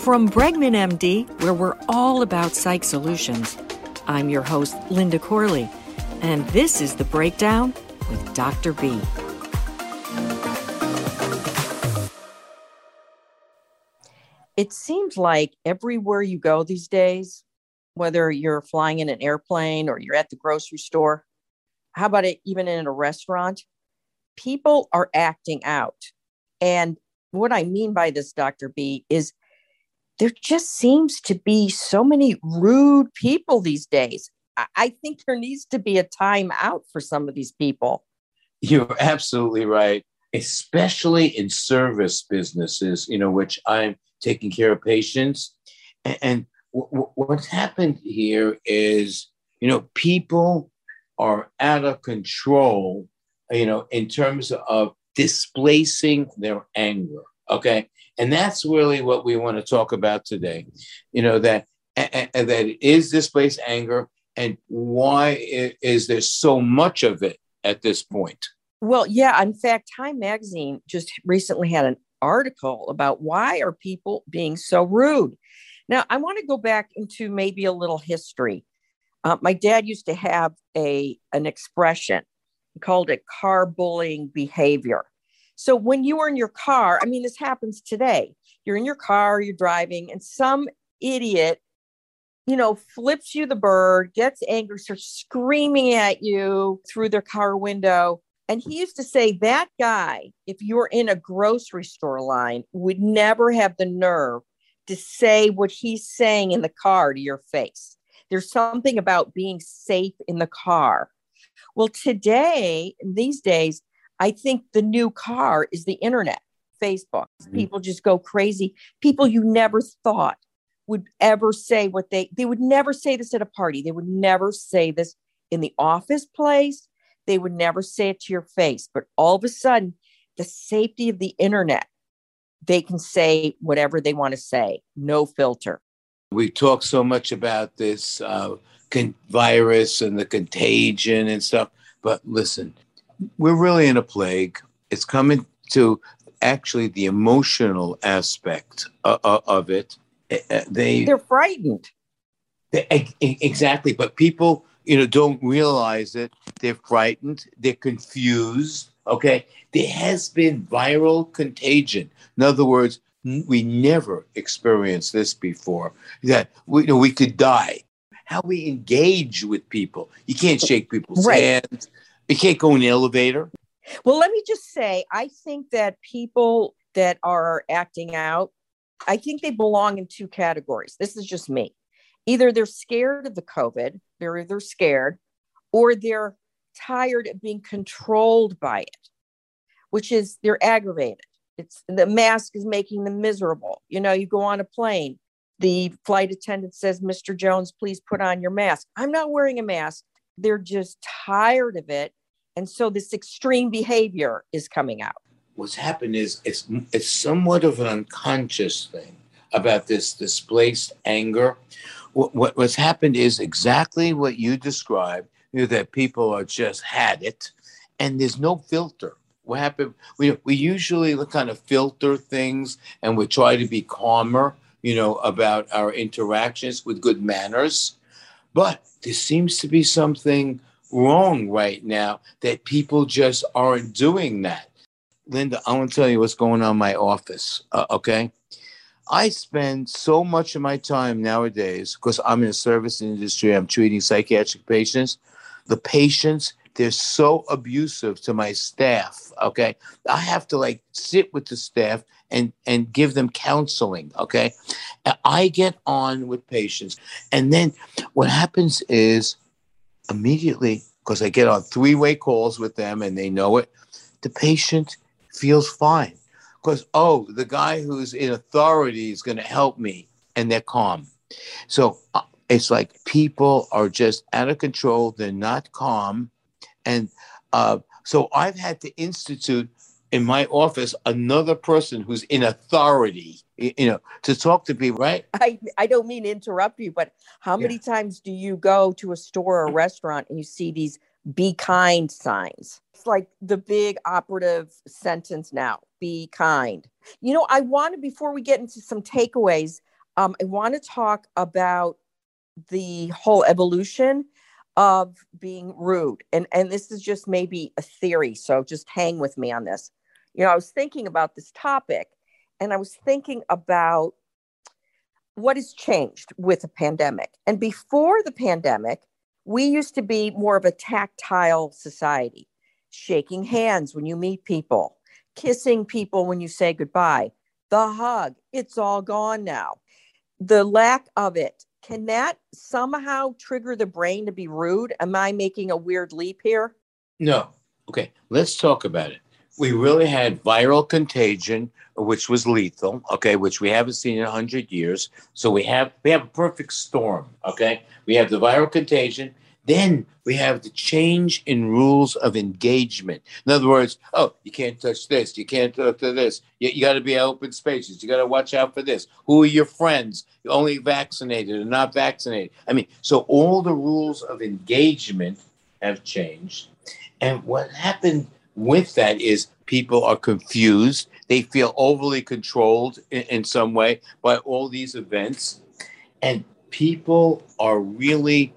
From 0.00 0.30
Bregman 0.30 0.72
MD, 0.72 1.28
where 1.42 1.52
we're 1.52 1.76
all 1.86 2.22
about 2.22 2.54
psych 2.54 2.84
solutions, 2.84 3.58
I'm 4.06 4.30
your 4.30 4.40
host, 4.40 4.74
Linda 4.90 5.18
Corley, 5.18 5.68
and 6.22 6.48
this 6.48 6.80
is 6.80 6.94
The 6.94 7.04
Breakdown 7.04 7.74
with 8.08 8.34
Dr. 8.34 8.72
B. 8.72 8.98
It 14.56 14.72
seems 14.72 15.18
like 15.18 15.54
everywhere 15.66 16.22
you 16.22 16.38
go 16.38 16.64
these 16.64 16.88
days, 16.88 17.44
whether 17.92 18.30
you're 18.30 18.62
flying 18.62 19.00
in 19.00 19.10
an 19.10 19.20
airplane 19.20 19.90
or 19.90 20.00
you're 20.00 20.16
at 20.16 20.30
the 20.30 20.36
grocery 20.36 20.78
store, 20.78 21.26
how 21.92 22.06
about 22.06 22.24
it 22.24 22.40
even 22.46 22.68
in 22.68 22.86
a 22.86 22.90
restaurant? 22.90 23.64
People 24.38 24.88
are 24.94 25.10
acting 25.12 25.62
out. 25.62 26.02
And 26.62 26.96
what 27.32 27.52
I 27.52 27.64
mean 27.64 27.92
by 27.92 28.10
this, 28.10 28.32
Dr. 28.32 28.70
B, 28.70 29.04
is 29.10 29.34
there 30.20 30.30
just 30.42 30.76
seems 30.76 31.20
to 31.22 31.34
be 31.34 31.68
so 31.68 32.04
many 32.04 32.36
rude 32.42 33.12
people 33.14 33.60
these 33.60 33.86
days. 33.86 34.30
I 34.76 34.90
think 35.02 35.24
there 35.26 35.38
needs 35.38 35.64
to 35.66 35.78
be 35.78 35.96
a 35.96 36.04
time 36.04 36.52
out 36.60 36.82
for 36.92 37.00
some 37.00 37.28
of 37.28 37.34
these 37.34 37.50
people. 37.50 38.04
You're 38.60 38.96
absolutely 39.00 39.64
right, 39.64 40.04
especially 40.34 41.26
in 41.26 41.48
service 41.48 42.22
businesses, 42.22 43.08
you 43.08 43.16
know, 43.16 43.30
which 43.30 43.58
I'm 43.66 43.96
taking 44.20 44.50
care 44.50 44.72
of 44.72 44.82
patients. 44.82 45.56
And, 46.04 46.46
what's 46.72 47.46
happened 47.46 47.98
here 48.04 48.56
is, 48.64 49.28
you 49.58 49.66
know, 49.66 49.88
people 49.94 50.70
are 51.18 51.50
out 51.58 51.84
of 51.84 52.02
control, 52.02 53.08
you 53.50 53.66
know, 53.66 53.88
in 53.90 54.06
terms 54.06 54.52
of 54.52 54.94
displacing 55.16 56.30
their 56.36 56.64
anger. 56.76 57.22
Okay. 57.50 57.88
And 58.18 58.32
that's 58.32 58.64
really 58.64 59.00
what 59.00 59.24
we 59.24 59.36
want 59.36 59.56
to 59.56 59.62
talk 59.62 59.92
about 59.92 60.24
today. 60.24 60.66
You 61.12 61.22
know, 61.22 61.38
that, 61.38 61.66
and, 61.96 62.48
that 62.48 62.78
displaced 62.80 63.60
anger 63.66 64.08
and 64.36 64.56
why 64.68 65.38
is 65.82 66.06
there 66.06 66.20
so 66.20 66.60
much 66.60 67.02
of 67.02 67.22
it 67.22 67.38
at 67.64 67.82
this 67.82 68.02
point? 68.02 68.46
Well, 68.80 69.06
yeah. 69.06 69.40
In 69.42 69.54
fact, 69.54 69.90
Time 69.94 70.18
Magazine 70.18 70.80
just 70.88 71.12
recently 71.24 71.70
had 71.70 71.84
an 71.84 71.96
article 72.22 72.88
about 72.88 73.20
why 73.20 73.60
are 73.60 73.72
people 73.72 74.24
being 74.28 74.56
so 74.56 74.82
rude. 74.82 75.36
Now, 75.88 76.04
I 76.08 76.18
want 76.18 76.38
to 76.38 76.46
go 76.46 76.56
back 76.56 76.90
into 76.94 77.28
maybe 77.30 77.64
a 77.64 77.72
little 77.72 77.98
history. 77.98 78.64
Uh, 79.24 79.36
my 79.42 79.52
dad 79.52 79.86
used 79.86 80.06
to 80.06 80.14
have 80.14 80.52
a 80.76 81.18
an 81.32 81.44
expression. 81.46 82.22
He 82.74 82.80
called 82.80 83.10
it 83.10 83.24
car 83.40 83.66
bullying 83.66 84.28
behavior. 84.32 85.04
So 85.60 85.76
when 85.76 86.04
you 86.04 86.20
are 86.20 86.28
in 86.30 86.36
your 86.36 86.48
car, 86.48 86.98
I 87.02 87.04
mean, 87.04 87.22
this 87.22 87.36
happens 87.36 87.82
today. 87.82 88.32
You're 88.64 88.78
in 88.78 88.86
your 88.86 88.94
car, 88.94 89.42
you're 89.42 89.54
driving, 89.54 90.10
and 90.10 90.22
some 90.22 90.70
idiot, 91.02 91.60
you 92.46 92.56
know, 92.56 92.78
flips 92.94 93.34
you 93.34 93.44
the 93.44 93.56
bird, 93.56 94.14
gets 94.14 94.40
angry, 94.48 94.78
starts 94.78 95.04
screaming 95.04 95.92
at 95.92 96.22
you 96.22 96.80
through 96.90 97.10
their 97.10 97.20
car 97.20 97.58
window. 97.58 98.22
And 98.48 98.62
he 98.62 98.78
used 98.78 98.96
to 98.96 99.02
say 99.02 99.32
that 99.42 99.68
guy, 99.78 100.30
if 100.46 100.62
you're 100.62 100.88
in 100.90 101.10
a 101.10 101.14
grocery 101.14 101.84
store 101.84 102.22
line, 102.22 102.64
would 102.72 102.98
never 102.98 103.52
have 103.52 103.74
the 103.76 103.84
nerve 103.84 104.40
to 104.86 104.96
say 104.96 105.50
what 105.50 105.70
he's 105.70 106.08
saying 106.08 106.52
in 106.52 106.62
the 106.62 106.70
car 106.70 107.12
to 107.12 107.20
your 107.20 107.42
face. 107.52 107.98
There's 108.30 108.50
something 108.50 108.96
about 108.96 109.34
being 109.34 109.60
safe 109.60 110.14
in 110.26 110.38
the 110.38 110.46
car. 110.46 111.10
Well, 111.76 111.88
today, 111.88 112.94
these 113.04 113.42
days, 113.42 113.82
I 114.20 114.30
think 114.30 114.64
the 114.72 114.82
new 114.82 115.10
car 115.10 115.66
is 115.72 115.84
the 115.84 115.94
internet, 115.94 116.40
Facebook. 116.80 117.26
Mm-hmm. 117.42 117.56
People 117.56 117.80
just 117.80 118.02
go 118.02 118.18
crazy. 118.18 118.74
People 119.00 119.26
you 119.26 119.42
never 119.42 119.80
thought 120.04 120.36
would 120.86 121.06
ever 121.20 121.52
say 121.52 121.88
what 121.88 122.10
they 122.10 122.30
they 122.36 122.44
would 122.44 122.60
never 122.60 122.92
say 122.92 123.16
this 123.16 123.32
at 123.32 123.42
a 123.42 123.46
party. 123.46 123.82
They 123.82 123.92
would 123.92 124.08
never 124.08 124.52
say 124.52 124.90
this 124.90 125.16
in 125.50 125.60
the 125.60 125.74
office 125.78 126.26
place. 126.26 126.86
They 127.26 127.38
would 127.38 127.52
never 127.52 127.80
say 127.80 128.10
it 128.10 128.20
to 128.20 128.32
your 128.32 128.42
face. 128.42 128.88
But 128.92 129.04
all 129.16 129.36
of 129.36 129.44
a 129.44 129.48
sudden, 129.48 129.94
the 130.36 130.44
safety 130.44 131.08
of 131.08 131.18
the 131.18 131.34
internet, 131.38 131.86
they 132.64 132.82
can 132.82 132.98
say 132.98 133.56
whatever 133.60 134.00
they 134.00 134.14
want 134.14 134.32
to 134.32 134.40
say, 134.40 134.82
no 134.96 135.26
filter. 135.26 135.80
We 136.32 136.50
talk 136.50 136.82
so 136.82 137.02
much 137.02 137.32
about 137.32 137.76
this 137.76 138.20
uh, 138.20 138.56
con- 138.90 139.14
virus 139.28 140.02
and 140.02 140.18
the 140.18 140.26
contagion 140.26 141.28
and 141.28 141.42
stuff. 141.42 141.70
But 142.02 142.20
listen, 142.24 142.74
we're 143.38 143.54
really 143.54 143.86
in 143.86 143.96
a 143.96 144.02
plague. 144.02 144.58
It's 144.90 145.04
coming 145.04 145.46
to 145.70 146.00
actually 146.42 146.88
the 146.88 147.06
emotional 147.06 147.98
aspect 148.02 148.86
of, 149.04 149.20
of 149.46 149.70
it. 149.70 149.96
Uh, 150.30 150.60
they 150.70 151.04
they're 151.04 151.18
frightened. 151.18 151.90
They, 152.72 153.08
exactly, 153.20 153.92
but 153.92 154.16
people 154.16 154.64
you 154.84 154.96
know 154.96 155.06
don't 155.06 155.42
realize 155.42 156.14
it. 156.14 156.32
They're 156.60 156.74
frightened. 156.74 157.46
They're 157.58 157.74
confused. 157.74 158.90
Okay, 159.06 159.46
there 159.72 159.90
has 159.90 160.28
been 160.28 160.66
viral 160.70 161.32
contagion. 161.32 162.10
In 162.36 162.42
other 162.44 162.64
words, 162.64 163.00
we 163.24 163.62
never 163.62 164.26
experienced 164.34 165.12
this 165.12 165.34
before. 165.34 165.92
That 166.22 166.50
we 166.66 166.82
you 166.82 166.88
know 166.88 166.96
we 166.96 167.12
could 167.12 167.36
die. 167.36 167.80
How 168.24 168.40
we 168.44 168.68
engage 168.68 169.44
with 169.44 169.68
people. 169.68 170.08
You 170.26 170.36
can't 170.36 170.60
shake 170.60 170.88
people's 170.90 171.26
right. 171.26 171.42
hands. 171.42 171.88
You 172.30 172.36
can't 172.36 172.58
go 172.58 172.76
in 172.76 172.80
the 172.80 172.86
elevator. 172.86 173.50
Well, 174.04 174.16
let 174.16 174.30
me 174.30 174.40
just 174.46 174.70
say, 174.72 175.04
I 175.10 175.28
think 175.42 175.70
that 175.70 176.00
people 176.00 176.76
that 176.94 177.18
are 177.24 177.64
acting 177.68 178.14
out, 178.14 178.52
I 179.08 179.16
think 179.16 179.42
they 179.42 179.50
belong 179.50 179.98
in 179.98 180.06
two 180.06 180.28
categories. 180.28 180.94
This 181.00 181.16
is 181.16 181.26
just 181.26 181.50
me. 181.50 181.74
Either 182.26 182.52
they're 182.52 182.66
scared 182.66 183.26
of 183.26 183.34
the 183.34 183.42
COVID, 183.42 183.98
they're 184.20 184.38
either 184.38 184.60
scared, 184.60 185.18
or 185.72 185.96
they're 185.96 186.36
tired 186.76 187.26
of 187.26 187.40
being 187.40 187.62
controlled 187.62 188.60
by 188.60 188.82
it, 188.82 189.08
which 189.90 190.12
is 190.12 190.38
they're 190.40 190.62
aggravated. 190.62 191.26
It's 191.58 191.82
the 191.88 192.06
mask 192.06 192.54
is 192.54 192.64
making 192.64 193.02
them 193.02 193.20
miserable. 193.20 193.82
You 193.88 194.00
know, 194.00 194.12
you 194.12 194.26
go 194.26 194.42
on 194.42 194.60
a 194.60 194.64
plane, 194.64 195.18
the 195.58 195.92
flight 196.04 196.30
attendant 196.30 196.76
says, 196.76 197.00
Mr. 197.00 197.36
Jones, 197.36 197.72
please 197.72 198.00
put 198.00 198.20
on 198.20 198.40
your 198.40 198.52
mask. 198.52 198.86
I'm 198.94 199.10
not 199.10 199.32
wearing 199.32 199.58
a 199.58 199.64
mask. 199.64 200.04
They're 200.38 200.58
just 200.58 201.04
tired 201.26 201.76
of 201.76 201.90
it 201.90 202.12
and 202.56 202.68
so 202.68 202.90
this 202.90 203.12
extreme 203.12 203.70
behavior 203.70 204.44
is 204.52 204.68
coming 204.68 205.02
out. 205.02 205.22
What's 205.54 205.74
happened 205.74 206.16
is 206.16 206.40
it's 206.44 206.66
it's 206.92 207.10
somewhat 207.10 207.64
of 207.64 207.80
an 207.80 207.86
unconscious 207.86 208.86
thing 208.86 209.16
about 209.52 209.86
this 209.86 210.14
displaced 210.14 210.92
anger. 211.04 211.56
What, 212.12 212.34
what 212.34 212.56
what's 212.56 212.74
happened 212.74 213.16
is 213.16 213.40
exactly 213.40 214.12
what 214.12 214.38
you 214.38 214.56
described. 214.56 215.28
You 215.52 215.60
know, 215.60 215.66
that 215.66 215.92
people 215.92 216.32
are 216.32 216.44
just 216.44 216.82
had 216.82 217.22
it, 217.22 217.50
and 217.98 218.20
there's 218.20 218.38
no 218.38 218.56
filter. 218.56 219.16
What 219.44 219.58
happened? 219.58 219.94
We 220.18 220.38
we 220.44 220.54
usually 220.54 221.16
kind 221.26 221.50
of 221.50 221.58
filter 221.58 222.16
things, 222.16 222.78
and 223.02 223.16
we 223.16 223.26
try 223.26 223.56
to 223.56 223.66
be 223.66 223.82
calmer. 223.82 224.54
You 224.82 224.94
know 224.94 225.16
about 225.16 225.68
our 225.72 225.92
interactions 225.92 226.86
with 226.86 227.02
good 227.02 227.22
manners, 227.22 227.96
but 228.54 228.80
there 229.02 229.12
seems 229.12 229.58
to 229.58 229.68
be 229.68 229.82
something 229.82 230.60
wrong 230.92 231.48
right 231.48 231.84
now 231.84 232.20
that 232.40 232.64
people 232.64 233.04
just 233.04 233.44
aren't 233.54 233.94
doing 233.94 234.42
that. 234.42 234.70
Linda, 235.26 235.60
I 235.66 235.76
want 235.76 235.90
to 235.90 235.94
tell 235.94 236.08
you 236.08 236.18
what's 236.18 236.34
going 236.34 236.62
on 236.62 236.72
in 236.72 236.76
my 236.76 236.94
office, 236.94 237.62
uh, 237.72 237.86
okay? 237.90 238.32
I 239.10 239.28
spend 239.28 239.88
so 239.88 240.22
much 240.24 240.54
of 240.54 240.62
my 240.62 240.76
time 240.76 241.22
nowadays 241.22 241.96
because 241.96 242.20
I'm 242.24 242.42
in 242.42 242.48
the 242.48 242.52
service 242.52 243.02
industry, 243.02 243.52
I'm 243.52 243.66
treating 243.66 244.00
psychiatric 244.00 244.66
patients. 244.66 245.18
The 245.66 245.76
patients, 245.76 246.54
they're 246.74 246.90
so 246.90 247.44
abusive 247.48 248.20
to 248.22 248.34
my 248.34 248.52
staff, 248.52 249.32
okay? 249.42 249.76
I 250.08 250.18
have 250.18 250.46
to 250.48 250.56
like 250.56 250.82
sit 250.92 251.32
with 251.34 251.46
the 251.46 251.56
staff 251.56 252.04
and 252.30 252.52
and 252.66 252.92
give 252.92 253.14
them 253.14 253.28
counseling, 253.28 254.12
okay? 254.18 254.52
I 255.24 255.48
get 255.48 255.76
on 255.86 256.28
with 256.28 256.46
patients. 256.46 256.96
And 257.32 257.52
then 257.52 257.72
what 258.14 258.30
happens 258.30 258.82
is 258.82 259.36
immediately, 260.10 260.82
because 261.00 261.22
I 261.22 261.28
get 261.28 261.48
on 261.48 261.62
three 261.62 261.94
way 261.94 262.14
calls 262.14 262.58
with 262.58 262.76
them 262.76 263.02
and 263.02 263.16
they 263.16 263.30
know 263.30 263.56
it, 263.56 263.70
the 264.22 264.30
patient 264.30 264.96
feels 265.32 265.68
fine. 265.68 266.14
Because, 266.62 266.84
oh, 266.92 267.26
the 267.30 267.46
guy 267.46 267.80
who's 267.80 268.12
in 268.12 268.32
authority 268.32 269.10
is 269.10 269.22
going 269.22 269.38
to 269.38 269.42
help 269.42 269.78
me, 269.78 270.08
and 270.36 270.50
they're 270.50 270.60
calm. 270.60 271.06
So 271.68 271.98
uh, 272.12 272.22
it's 272.50 272.70
like 272.70 273.02
people 273.04 273.66
are 273.72 273.88
just 273.88 274.24
out 274.32 274.50
of 274.50 274.58
control, 274.58 275.12
they're 275.12 275.32
not 275.32 275.72
calm. 275.72 276.30
And 276.84 277.08
uh, 277.52 277.78
so 278.04 278.28
I've 278.34 278.58
had 278.58 278.80
to 278.82 278.94
institute 278.96 279.70
in 280.12 280.24
my 280.24 280.46
office 280.46 280.94
another 281.06 281.54
person 281.54 282.02
who's 282.02 282.22
in 282.24 282.42
authority 282.42 283.40
you 283.56 283.86
know 283.86 284.00
to 284.22 284.38
talk 284.38 284.64
to 284.64 284.74
people 284.74 284.98
right 284.98 285.26
i 285.34 285.58
i 285.78 285.86
don't 285.86 286.06
mean 286.06 286.24
to 286.24 286.30
interrupt 286.30 286.80
you 286.80 286.90
but 286.90 287.12
how 287.40 287.56
many 287.56 287.74
yeah. 287.74 287.92
times 287.92 288.20
do 288.20 288.30
you 288.32 288.56
go 288.56 288.92
to 288.92 289.12
a 289.12 289.16
store 289.16 289.62
or 289.62 289.68
a 289.68 289.72
restaurant 289.72 290.26
and 290.28 290.38
you 290.38 290.44
see 290.44 290.72
these 290.72 290.98
be 291.34 291.52
kind 291.54 292.10
signs 292.10 292.80
it's 292.94 293.06
like 293.06 293.28
the 293.42 293.56
big 293.56 293.96
operative 294.04 294.72
sentence 294.86 295.52
now 295.52 295.78
be 296.00 296.28
kind 296.32 296.88
you 297.20 297.32
know 297.32 297.46
i 297.50 297.60
want 297.60 297.94
to 297.94 298.00
before 298.00 298.32
we 298.32 298.40
get 298.40 298.58
into 298.58 298.80
some 298.80 299.02
takeaways 299.02 299.80
um, 300.16 300.34
I 300.40 300.44
want 300.44 300.74
to 300.74 300.80
talk 300.80 301.26
about 301.36 301.96
the 302.70 303.08
whole 303.08 303.44
evolution 303.44 304.26
of 304.76 305.16
being 305.38 305.74
rude. 305.76 306.22
And, 306.32 306.46
and 306.52 306.70
this 306.70 306.90
is 306.90 307.02
just 307.02 307.26
maybe 307.26 307.72
a 307.76 307.82
theory. 307.82 308.34
So 308.34 308.62
just 308.62 308.88
hang 308.88 309.18
with 309.18 309.38
me 309.38 309.50
on 309.52 309.64
this. 309.64 309.90
You 310.34 310.44
know, 310.44 310.50
I 310.50 310.54
was 310.54 310.70
thinking 310.70 311.06
about 311.06 311.34
this 311.34 311.52
topic 311.54 312.08
and 312.60 312.72
I 312.72 312.76
was 312.76 312.96
thinking 313.04 313.42
about 313.48 314.14
what 315.34 315.56
has 315.56 315.72
changed 315.72 316.32
with 316.36 316.60
the 316.60 316.68
pandemic. 316.68 317.30
And 317.46 317.58
before 317.58 318.22
the 318.22 318.32
pandemic, 318.32 319.00
we 319.44 319.64
used 319.64 319.94
to 319.94 320.02
be 320.02 320.30
more 320.30 320.56
of 320.56 320.64
a 320.64 320.70
tactile 320.70 321.72
society, 321.72 322.46
shaking 322.90 323.44
hands 323.44 323.94
when 323.94 324.06
you 324.06 324.16
meet 324.16 324.44
people, 324.44 324.96
kissing 325.34 325.84
people 325.84 326.26
when 326.26 326.40
you 326.40 326.48
say 326.48 326.72
goodbye, 326.72 327.32
the 327.70 327.92
hug. 327.92 328.34
It's 328.52 328.76
all 328.76 329.02
gone 329.02 329.44
now. 329.44 329.78
The 330.38 330.64
lack 330.64 331.06
of 331.16 331.36
it 331.36 331.64
can 331.82 332.06
that 332.06 332.38
somehow 332.52 333.34
trigger 333.38 333.74
the 333.74 333.86
brain 333.86 334.26
to 334.26 334.32
be 334.32 334.48
rude? 334.48 334.94
Am 335.00 335.14
I 335.16 335.32
making 335.32 335.70
a 335.70 335.76
weird 335.76 336.12
leap 336.12 336.40
here? 336.42 336.76
No. 337.18 337.50
Okay, 337.88 338.12
let's 338.28 338.56
talk 338.56 338.84
about 338.84 339.10
it. 339.10 339.18
We 339.60 339.72
really 339.72 340.06
had 340.06 340.42
viral 340.42 340.88
contagion, 340.88 341.70
which 341.94 342.30
was 342.30 342.46
lethal, 342.46 343.02
okay, 343.10 343.36
which 343.36 343.60
we 343.60 343.68
haven't 343.68 343.92
seen 343.92 344.16
in 344.16 344.24
100 344.24 344.72
years. 344.72 345.10
So 345.34 345.50
we 345.50 345.64
have 345.64 345.92
we 346.02 346.10
have 346.12 346.22
a 346.22 346.28
perfect 346.28 346.72
storm, 346.72 347.26
okay? 347.44 347.82
We 348.06 348.14
have 348.14 348.30
the 348.30 348.40
viral 348.40 348.72
contagion, 348.72 349.34
then 349.66 350.06
we 350.24 350.34
have 350.36 350.62
the 350.62 350.70
change 350.70 351.42
in 351.44 351.68
rules 351.68 352.16
of 352.16 352.38
engagement. 352.38 353.20
In 353.44 353.52
other 353.52 353.68
words, 353.68 353.98
oh, 354.14 354.32
you 354.44 354.50
can't 354.50 354.80
touch 354.80 355.08
this, 355.08 355.36
you 355.36 355.44
can't 355.44 355.74
touch 355.74 355.98
this. 355.98 356.40
You, 356.58 356.70
you 356.70 356.80
got 356.80 356.94
to 356.94 357.02
be 357.02 357.18
open 357.18 357.52
spaces. 357.52 358.02
You 358.02 358.08
got 358.08 358.16
to 358.16 358.26
watch 358.26 358.54
out 358.54 358.72
for 358.72 358.80
this. 358.80 359.08
Who 359.26 359.42
are 359.42 359.46
your 359.46 359.66
friends? 359.66 360.24
You're 360.42 360.54
only 360.54 360.78
vaccinated 360.78 361.60
or 361.60 361.66
not 361.66 361.92
vaccinated. 361.92 362.52
I 362.66 362.72
mean, 362.72 362.86
so 363.02 363.26
all 363.28 363.60
the 363.60 363.74
rules 363.74 364.22
of 364.22 364.40
engagement 364.40 365.38
have 365.82 366.02
changed. 366.02 366.68
And 367.20 367.44
what 367.44 367.70
happened 367.72 368.26
with 368.56 368.94
that 368.94 369.20
is 369.20 369.48
people 369.66 370.04
are 370.04 370.16
confused. 370.16 371.08
They 371.28 371.42
feel 371.42 371.72
overly 371.76 372.22
controlled 372.22 372.98
in, 373.10 373.22
in 373.22 373.44
some 373.44 373.74
way 373.74 374.00
by 374.22 374.36
all 374.38 374.68
these 374.68 374.94
events. 374.94 375.60
And 376.22 376.44
people 376.70 377.42
are 377.58 377.80
really 377.80 378.52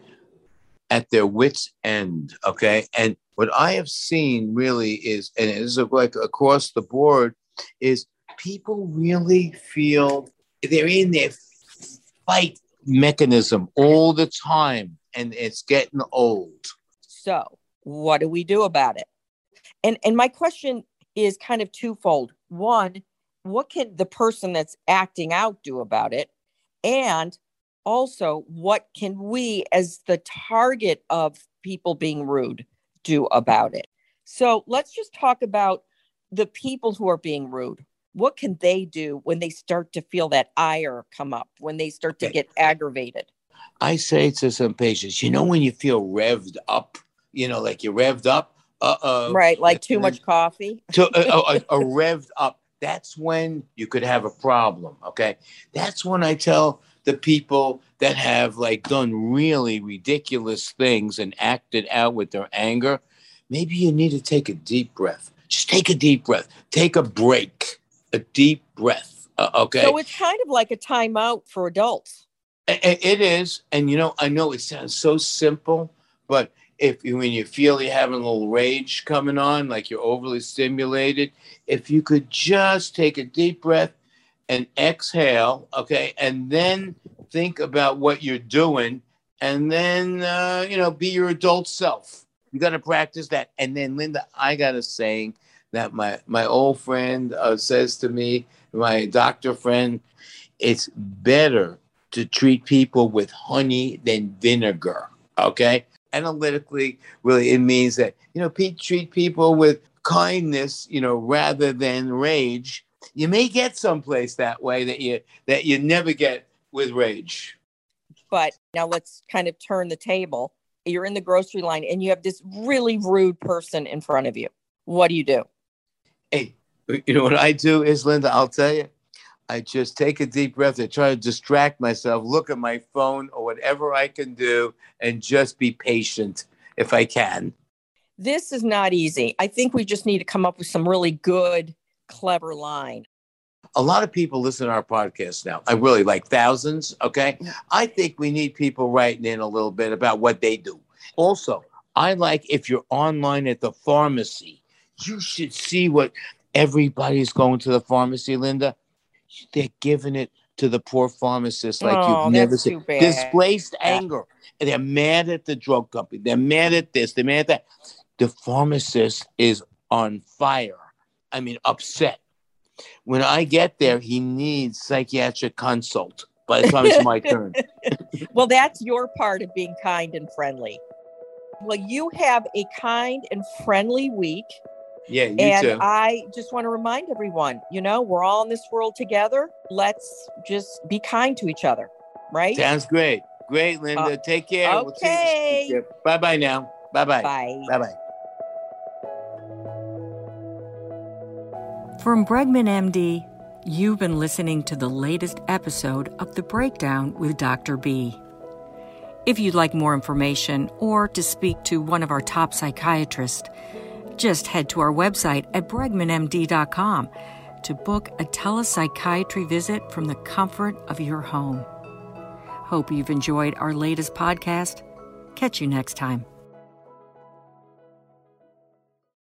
at 0.90 1.10
their 1.10 1.26
wits' 1.26 1.72
end. 1.84 2.36
Okay. 2.46 2.86
And 2.98 3.16
what 3.36 3.54
I 3.54 3.74
have 3.74 3.90
seen 3.90 4.54
really 4.54 4.94
is, 4.94 5.32
and 5.38 5.50
it 5.50 5.58
is 5.58 5.78
like 5.78 6.16
across 6.16 6.72
the 6.72 6.82
board, 6.82 7.36
is 7.80 8.06
people 8.38 8.88
really 8.88 9.52
feel 9.52 10.30
they're 10.62 10.88
in 10.88 11.12
their 11.12 11.30
fight 12.26 12.60
mechanism 12.86 13.70
all 13.76 14.14
the 14.14 14.28
time 14.28 14.98
and 15.16 15.34
it's 15.34 15.62
getting 15.64 16.02
old. 16.12 16.66
So, 17.02 17.58
what 17.82 18.20
do 18.20 18.28
we 18.28 18.44
do 18.44 18.64
about 18.64 18.98
it? 18.98 19.06
And 19.84 19.98
and 20.04 20.16
my 20.16 20.28
question 20.28 20.84
is 21.16 21.38
kind 21.38 21.62
of 21.62 21.72
twofold. 21.72 22.34
One, 22.50 23.04
what 23.44 23.70
can 23.70 23.96
the 23.96 24.06
person 24.06 24.54
that's 24.54 24.78
acting 24.88 25.34
out 25.34 25.62
do 25.64 25.80
about 25.80 26.14
it? 26.14 26.30
And 26.84 27.38
also 27.86 28.46
what 28.48 28.88
can 28.98 29.20
we 29.20 29.66
as 29.72 30.00
the 30.08 30.18
target 30.18 31.04
of 31.10 31.38
people 31.62 31.96
being 31.96 32.26
rude 32.26 32.66
do 33.04 33.26
about 33.26 33.76
it? 33.76 33.88
So 34.24 34.64
let's 34.68 34.94
just 34.94 35.14
talk 35.14 35.42
about 35.42 35.84
the 36.32 36.46
people 36.48 36.94
who 36.94 37.10
are 37.10 37.18
being 37.18 37.52
rude. 37.52 37.86
What 38.14 38.38
can 38.38 38.58
they 38.62 38.86
do 38.86 39.22
when 39.24 39.40
they 39.40 39.50
start 39.50 39.92
to 39.94 40.02
feel 40.02 40.30
that 40.30 40.52
ire 40.56 41.06
come 41.16 41.34
up 41.34 41.50
when 41.60 41.78
they 41.78 41.90
start 41.90 42.20
to 42.20 42.30
get 42.30 42.48
aggravated? 42.58 43.26
I 43.82 43.98
say 43.98 44.32
to 44.32 44.52
some 44.52 44.74
patients 44.74 45.22
you 45.22 45.30
know 45.30 45.44
when 45.44 45.62
you 45.62 45.72
feel 45.72 46.02
revved 46.02 46.56
up 46.68 46.98
you 47.34 47.48
know 47.48 47.60
like 47.60 47.84
you're 47.84 47.94
revved 47.94 48.28
up 48.28 48.53
uh-oh 48.84 49.34
right 49.34 49.60
like 49.60 49.82
too 49.82 50.00
much 50.00 50.22
coffee 50.22 50.84
to, 50.92 51.08
uh, 51.10 51.62
a, 51.70 51.76
a 51.76 51.80
revved 51.84 52.30
up 52.38 52.60
that's 52.82 53.18
when 53.18 53.64
you 53.76 53.88
could 53.88 54.04
have 54.04 54.26
a 54.26 54.30
problem 54.30 54.96
okay 55.06 55.38
that's 55.74 56.06
when 56.06 56.24
i 56.24 56.36
tell 56.36 56.82
the 57.04 57.14
people 57.14 57.82
that 58.00 58.16
have 58.16 58.58
like 58.58 58.84
done 58.84 59.32
really 59.32 59.80
ridiculous 59.80 60.72
things 60.72 61.20
and 61.20 61.36
acted 61.40 61.88
out 61.92 62.14
with 62.14 62.32
their 62.32 62.48
anger, 62.54 63.00
maybe 63.50 63.76
you 63.76 63.92
need 63.92 64.10
to 64.10 64.22
take 64.22 64.50
a 64.50 64.54
deep 64.54 64.94
breath. 64.96 65.32
Just 65.48 65.70
take 65.70 65.90
a 65.90 65.96
deep 65.96 66.26
breath. 66.26 66.48
Take 66.72 66.96
a 66.96 67.04
break. 67.04 67.80
A 68.12 68.20
deep 68.20 68.64
breath. 68.76 69.28
Uh, 69.38 69.50
okay. 69.56 69.82
So 69.82 69.98
it's 69.98 70.16
kind 70.16 70.38
of 70.44 70.50
like 70.50 70.72
a 70.72 70.78
timeout 70.78 71.48
for 71.48 71.68
adults. 71.68 72.28
It 72.66 73.20
is, 73.20 73.62
and 73.74 73.92
you 73.92 73.98
know, 73.98 74.14
I 74.20 74.30
know 74.30 74.54
it 74.54 74.62
sounds 74.62 74.96
so 74.96 75.18
simple, 75.18 75.92
but 76.34 76.52
if 76.80 77.04
when 77.04 77.32
you 77.32 77.46
feel 77.46 77.80
you're 77.80 77.94
having 77.94 78.16
a 78.16 78.18
little 78.18 78.50
rage 78.50 79.06
coming 79.06 79.38
on, 79.38 79.70
like 79.70 79.92
you're 79.92 80.02
overly 80.02 80.40
stimulated, 80.40 81.32
if 81.68 81.92
you 81.92 82.02
could 82.02 82.28
just 82.32 82.96
take 82.96 83.20
a 83.20 83.24
deep 83.24 83.62
breath 83.62 83.92
and 84.50 84.66
exhale, 84.76 85.68
okay, 85.78 86.16
and 86.18 86.50
then 86.50 86.96
think 87.30 87.60
about 87.60 88.00
what 88.00 88.24
you're 88.24 88.40
doing, 88.40 89.04
and 89.42 89.72
then 89.72 90.24
uh, 90.24 90.66
you 90.68 90.76
know 90.76 90.90
be 90.90 91.10
your 91.10 91.30
adult 91.30 91.68
self. 91.68 92.26
You 92.52 92.60
got 92.60 92.72
to 92.72 92.80
practice 92.80 93.28
that. 93.28 93.52
And 93.60 93.78
then, 93.78 93.96
Linda, 93.96 94.26
I 94.34 94.56
got 94.56 94.74
a 94.74 94.82
saying 94.82 95.36
that 95.72 95.94
my 95.94 96.20
my 96.26 96.48
old 96.48 96.80
friend 96.80 97.36
uh, 97.36 97.58
says 97.58 97.96
to 97.98 98.10
me, 98.10 98.48
my 98.72 99.06
doctor 99.06 99.54
friend, 99.54 100.00
it's 100.58 100.90
better 100.96 101.78
to 102.10 102.26
treat 102.26 102.66
people 102.66 103.08
with 103.10 103.30
honey 103.30 104.02
than 104.04 104.36
vinegar. 104.42 105.10
Okay, 105.38 105.86
analytically, 106.14 107.00
really, 107.24 107.52
it 107.52 107.60
means 107.60 107.96
that 107.98 108.16
you 108.34 108.42
know, 108.42 108.50
treat 108.50 109.12
people 109.12 109.56
with 109.56 109.82
kindness, 110.04 110.88
you 110.90 111.02
know, 111.02 111.16
rather 111.16 111.74
than 111.74 112.12
rage 112.12 112.86
you 113.14 113.28
may 113.28 113.48
get 113.48 113.78
someplace 113.78 114.36
that 114.36 114.62
way 114.62 114.84
that 114.86 115.00
you 115.00 115.22
that 115.46 115.66
you 115.66 115.80
never 115.80 116.14
get 116.14 116.48
with 116.72 116.92
rage. 116.92 117.58
But 118.30 118.54
now 118.74 118.88
let's 118.88 119.24
kind 119.32 119.48
of 119.48 119.56
turn 119.60 119.90
the 119.90 119.96
table. 119.96 120.54
You're 120.86 121.06
in 121.06 121.14
the 121.14 121.22
grocery 121.22 121.62
line 121.62 121.84
and 121.84 122.02
you 122.04 122.10
have 122.10 122.24
this 122.24 122.42
really 122.58 122.98
rude 122.98 123.40
person 123.40 123.86
in 123.86 124.02
front 124.02 124.28
of 124.28 124.36
you. 124.36 124.50
What 124.86 125.10
do 125.10 125.16
you 125.16 125.24
do? 125.24 125.44
Hey, 126.32 126.56
you 126.88 127.14
know 127.14 127.24
what 127.24 127.36
I 127.38 127.52
do 127.52 127.84
is 127.84 128.06
Linda, 128.06 128.34
I'll 128.34 128.48
tell 128.48 128.74
you. 128.74 128.90
I 129.50 129.62
just 129.62 129.98
take 129.98 130.20
a 130.20 130.26
deep 130.26 130.56
breath. 130.56 130.80
I 130.80 130.88
try 130.88 131.10
to 131.10 131.16
distract 131.16 131.80
myself, 131.80 132.24
look 132.26 132.50
at 132.50 132.58
my 132.58 132.82
phone 132.94 133.30
or 133.34 133.44
whatever 133.44 133.94
I 133.94 134.08
can 134.08 134.34
do, 134.34 134.74
and 135.00 135.22
just 135.22 135.60
be 135.60 135.72
patient 135.72 136.46
if 136.78 136.94
I 136.94 137.06
can. 137.06 137.54
This 138.18 138.52
is 138.52 138.64
not 138.64 138.94
easy. 138.94 139.36
I 139.40 139.48
think 139.48 139.74
we 139.74 139.86
just 139.86 140.06
need 140.06 140.20
to 140.20 140.24
come 140.24 140.46
up 140.46 140.58
with 140.58 140.68
some 140.68 140.88
really 140.88 141.12
good 141.12 141.76
clever 142.08 142.54
line. 142.54 143.06
A 143.76 143.82
lot 143.82 144.04
of 144.04 144.12
people 144.12 144.40
listen 144.40 144.68
to 144.68 144.74
our 144.74 144.84
podcast 144.84 145.46
now. 145.46 145.64
I 145.68 145.74
really 145.74 146.04
like 146.04 146.28
thousands. 146.28 146.96
Okay. 147.02 147.40
I 147.72 147.88
think 147.88 148.20
we 148.20 148.32
need 148.32 148.54
people 148.54 148.92
writing 148.92 149.26
in 149.26 149.40
a 149.40 149.48
little 149.48 149.72
bit 149.72 149.92
about 149.92 150.20
what 150.20 150.42
they 150.42 150.58
do. 150.58 150.80
Also, 151.16 151.66
I 151.96 152.14
like 152.14 152.46
if 152.50 152.70
you're 152.70 152.86
online 152.90 153.48
at 153.48 153.62
the 153.62 153.72
pharmacy, 153.72 154.62
you 155.06 155.20
should 155.20 155.54
see 155.54 155.90
what 155.90 156.12
everybody's 156.54 157.34
going 157.34 157.60
to 157.60 157.72
the 157.72 157.82
pharmacy, 157.82 158.38
Linda. 158.38 158.76
They're 159.54 159.70
giving 159.80 160.16
it 160.16 160.32
to 160.58 160.70
the 160.70 160.80
poor 160.80 161.10
pharmacist 161.10 161.82
like 161.82 161.98
oh, 161.98 162.26
you've 162.26 162.34
never 162.34 162.58
seen. 162.58 162.84
Displaced 162.88 163.76
anger. 163.82 164.24
And 164.60 164.70
they're 164.70 164.80
mad 164.80 165.30
at 165.30 165.46
the 165.46 165.56
drug 165.56 165.92
company. 165.92 166.22
They're 166.24 166.38
mad 166.38 166.74
at 166.74 166.94
this. 166.94 167.14
They're 167.14 167.26
mad 167.26 167.40
at 167.40 167.48
that. 167.48 167.66
The 168.20 168.28
pharmacist 168.28 169.28
is 169.38 169.64
on 169.90 170.22
fire 170.22 170.78
I 171.34 171.42
mean, 171.42 171.58
upset. 171.66 172.20
When 173.04 173.22
I 173.22 173.44
get 173.44 173.80
there, 173.80 174.00
he 174.00 174.20
needs 174.20 174.80
psychiatric 174.80 175.56
consult 175.56 176.26
by 176.48 176.62
the 176.62 176.70
time 176.70 176.86
it's 176.86 177.04
my 177.04 177.20
turn. 177.20 177.54
well, 178.32 178.48
that's 178.48 178.82
your 178.82 179.10
part 179.18 179.42
of 179.42 179.54
being 179.54 179.76
kind 179.84 180.14
and 180.14 180.30
friendly. 180.36 180.80
Well, 181.62 181.78
you 181.78 182.12
have 182.16 182.46
a 182.56 182.66
kind 182.80 183.26
and 183.32 183.44
friendly 183.66 184.10
week. 184.12 184.46
Yeah, 185.08 185.26
you 185.26 185.36
and 185.40 185.66
too. 185.66 185.78
I 185.82 186.24
just 186.34 186.54
want 186.54 186.66
to 186.66 186.70
remind 186.70 187.10
everyone, 187.10 187.62
you 187.72 187.82
know, 187.82 188.02
we're 188.02 188.24
all 188.24 188.44
in 188.44 188.50
this 188.50 188.66
world 188.72 188.96
together. 188.96 189.50
Let's 189.70 190.30
just 190.48 190.80
be 190.88 191.00
kind 191.00 191.36
to 191.38 191.48
each 191.50 191.66
other, 191.66 191.90
right? 192.32 192.56
Sounds 192.56 192.86
great. 192.86 193.24
Great, 193.50 193.82
Linda. 193.82 194.02
Uh, 194.02 194.18
Take 194.18 194.48
care. 194.48 194.74
Okay. 194.74 195.70
We'll 195.70 195.84
bye 196.06 196.18
bye 196.18 196.38
now. 196.38 196.72
Bye-bye. 196.94 197.22
Bye. 197.22 197.64
Bye 197.70 197.80
bye. 197.80 197.94
From 202.02 202.26
Bregman 202.26 202.68
MD, 202.68 203.26
you've 203.66 204.00
been 204.00 204.20
listening 204.20 204.64
to 204.64 204.76
the 204.76 204.90
latest 204.90 205.40
episode 205.48 206.14
of 206.20 206.36
The 206.36 206.44
Breakdown 206.44 207.14
with 207.14 207.38
Dr. 207.38 207.78
B. 207.78 208.20
If 209.26 209.40
you'd 209.40 209.56
like 209.56 209.74
more 209.74 209.94
information 209.94 210.70
or 210.80 211.08
to 211.08 211.24
speak 211.24 211.64
to 211.64 211.82
one 211.82 212.04
of 212.04 212.12
our 212.12 212.20
top 212.22 212.54
psychiatrists, 212.54 213.50
just 214.18 214.48
head 214.48 214.70
to 214.70 214.80
our 214.80 214.92
website 214.92 215.46
at 215.54 215.68
bregmanmd.com. 215.70 217.10
to 217.64 217.74
book 217.74 218.10
a 218.20 218.26
telepsychiatry 218.26 219.48
visit 219.48 219.90
from 219.90 220.04
the 220.06 220.16
comfort 220.16 220.76
of 220.90 221.00
your 221.00 221.22
home. 221.22 221.64
Hope 222.46 222.92
you've 222.92 223.10
enjoyed 223.10 223.56
our 223.56 223.74
latest 223.74 224.14
podcast. 224.14 224.82
Catch 225.36 225.62
you 225.62 225.68
next 225.68 225.96
time. 225.96 226.26